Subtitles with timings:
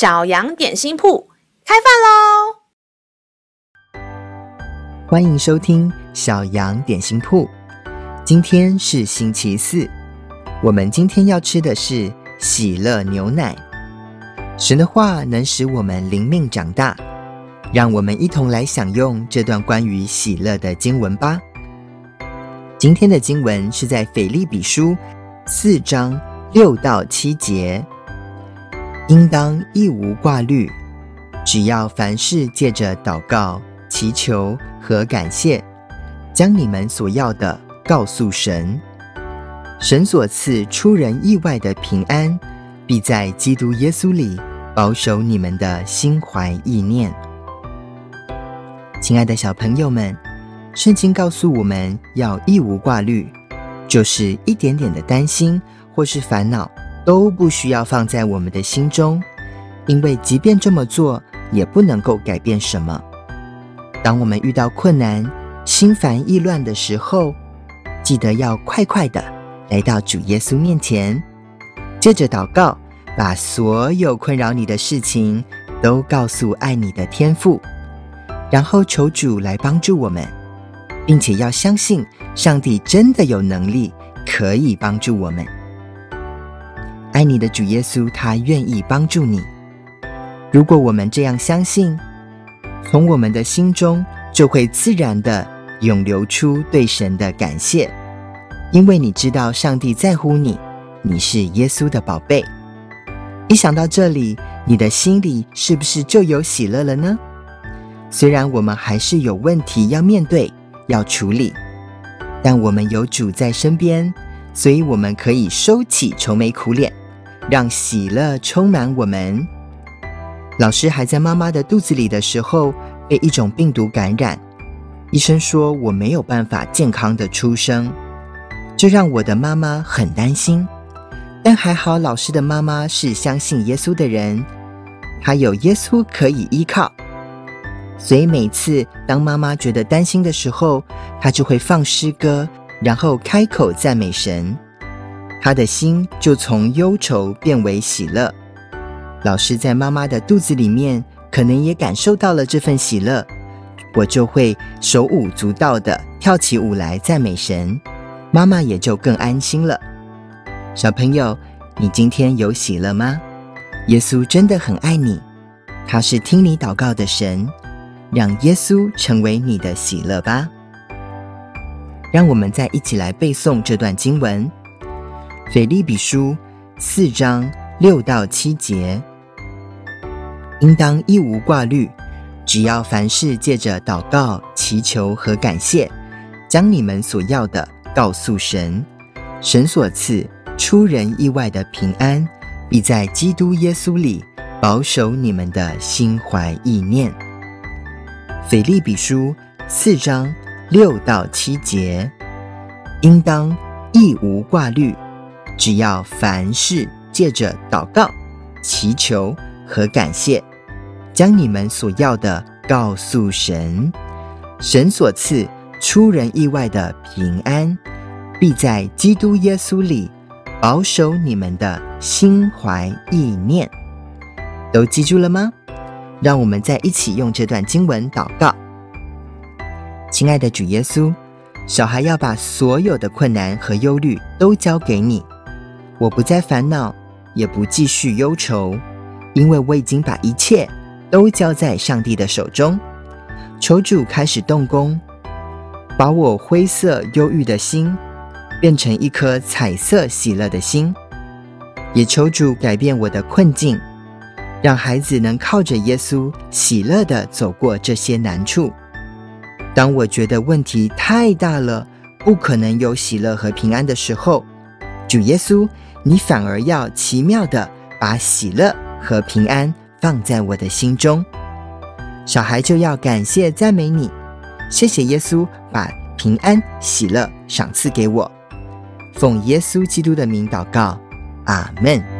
[0.00, 1.28] 小羊点心铺
[1.62, 2.56] 开饭喽！
[5.06, 7.46] 欢迎收听小羊点心铺。
[8.24, 9.86] 今天是星期四，
[10.62, 13.54] 我们今天要吃的是喜乐牛奶。
[14.56, 16.96] 神的话能使我们灵命长大，
[17.70, 21.38] 让我们一同来享用这段关于喜乐的经文吧。
[22.78, 24.96] 今天的经文是在腓利比书
[25.44, 26.18] 四章
[26.54, 27.84] 六到七节。
[29.10, 30.70] 应当一无挂虑，
[31.44, 35.62] 只要凡事借着祷告、祈求和感谢，
[36.32, 38.80] 将你们所要的告诉神。
[39.80, 42.38] 神所赐出人意外的平安，
[42.86, 44.40] 必在基督耶稣里
[44.76, 47.12] 保守你们的心怀意念。
[49.02, 50.16] 亲爱的小朋友们，
[50.72, 53.28] 圣经告诉我们要一无挂虑，
[53.88, 55.60] 就是一点点的担心
[55.92, 56.70] 或是烦恼。
[57.10, 59.20] 都不需要放在我们的心中，
[59.88, 63.02] 因为即便这么做，也不能够改变什么。
[64.00, 65.28] 当我们遇到困难、
[65.64, 67.34] 心烦意乱的时候，
[68.04, 69.20] 记得要快快的
[69.70, 71.20] 来到主耶稣面前，
[71.98, 72.78] 接着祷告，
[73.18, 75.44] 把所有困扰你的事情
[75.82, 77.60] 都告诉爱你的天父，
[78.52, 80.24] 然后求主来帮助我们，
[81.04, 83.92] 并且要相信上帝真的有能力
[84.24, 85.44] 可以帮助我们。
[87.20, 89.42] 爱你的主耶稣，他愿意帮助你。
[90.50, 91.94] 如果我们这样相信，
[92.90, 95.46] 从我们的心中就会自然地
[95.82, 97.90] 涌流出对神的感谢，
[98.72, 100.58] 因为你知道上帝在乎你，
[101.02, 102.42] 你是耶稣的宝贝。
[103.50, 107.18] 一想到这里，你的心里是不是就有喜乐了呢？
[108.08, 110.50] 虽然我们还是有问题要面对、
[110.86, 111.52] 要处理，
[112.42, 114.10] 但我们有主在身边，
[114.54, 116.90] 所以我们可以收起愁眉苦脸。
[117.48, 119.46] 让喜乐充满我们。
[120.58, 122.74] 老师还在妈妈的肚子里的时候，
[123.08, 124.38] 被一种病毒感染，
[125.10, 127.90] 医生说我没有办法健康的出生，
[128.76, 130.66] 这让我的妈妈很担心。
[131.42, 134.44] 但还好，老师的妈妈是相信耶稣的人，
[135.22, 136.92] 她有耶稣可以依靠，
[137.96, 140.84] 所以每次当妈妈觉得担心的时候，
[141.18, 142.46] 她就会放诗歌，
[142.82, 144.54] 然后开口赞美神。
[145.40, 148.32] 他的心就从忧愁变为喜乐。
[149.22, 153.26] 老师在妈妈的肚子里面，可能也感受到了这份喜乐。
[153.94, 157.80] 我就会手舞足蹈的跳起舞来赞美神，
[158.30, 159.78] 妈妈也就更安心了。
[160.74, 161.36] 小朋友，
[161.78, 163.20] 你今天有喜乐吗？
[163.88, 165.20] 耶稣真的很爱你，
[165.88, 167.48] 他是听你祷告的神，
[168.12, 170.48] 让耶稣成为你的喜乐吧。
[172.12, 174.48] 让我们再一起来背诵这段经文。
[175.52, 176.36] 腓利比书
[176.78, 177.50] 四章
[177.80, 179.02] 六到七节，
[180.60, 181.90] 应当一无挂虑，
[182.46, 185.90] 只要凡事借着祷告、祈求和感谢，
[186.48, 188.84] 将你们所要的告诉神。
[189.40, 190.24] 神所赐
[190.56, 192.24] 出人意外的平安，
[192.68, 194.24] 必在基督耶稣里
[194.62, 197.12] 保守你们的心怀意念。
[198.48, 199.34] 腓利比书
[199.66, 200.32] 四章
[200.68, 202.08] 六到七节，
[203.00, 203.50] 应当
[203.92, 204.94] 一无挂虑。
[205.60, 208.10] 只要凡事借着祷告、
[208.62, 209.36] 祈求
[209.68, 210.42] 和感谢，
[211.12, 213.92] 将你们所要的告诉神，
[214.58, 215.46] 神所赐
[215.78, 217.76] 出人意外的平安，
[218.40, 220.10] 必在基督耶稣里
[220.62, 223.70] 保守你们的心怀意念。
[224.72, 225.52] 都记住了吗？
[226.22, 228.54] 让我们再一起用这段经文祷告。
[230.10, 231.14] 亲爱的主耶稣，
[231.66, 235.22] 小孩要把所有的困难和忧虑都交给你。
[236.00, 236.94] 我不再烦恼，
[237.34, 238.74] 也不继续忧愁，
[239.34, 240.66] 因为我已经把一切
[241.10, 242.80] 都交在上帝的手中。
[243.60, 244.98] 求主开始动工，
[245.98, 247.94] 把我灰色忧郁的心
[248.62, 250.94] 变成一颗彩色喜乐的心。
[251.92, 253.78] 也求主改变我的困境，
[254.62, 258.72] 让孩子能靠着耶稣喜乐地走过这些难处。
[259.74, 261.86] 当我觉得问题太大了，
[262.20, 264.42] 不可能有喜乐和平安的时候，
[265.06, 265.68] 主耶稣。
[266.02, 267.68] 你反而要奇妙地
[268.00, 271.24] 把喜乐和平安放在我的心中，
[272.26, 274.10] 小孩就要感谢赞美你，
[274.70, 278.30] 谢谢耶稣把平安喜乐赏赐给我，
[279.14, 280.98] 奉耶稣基督的名祷告，
[281.44, 282.19] 阿门。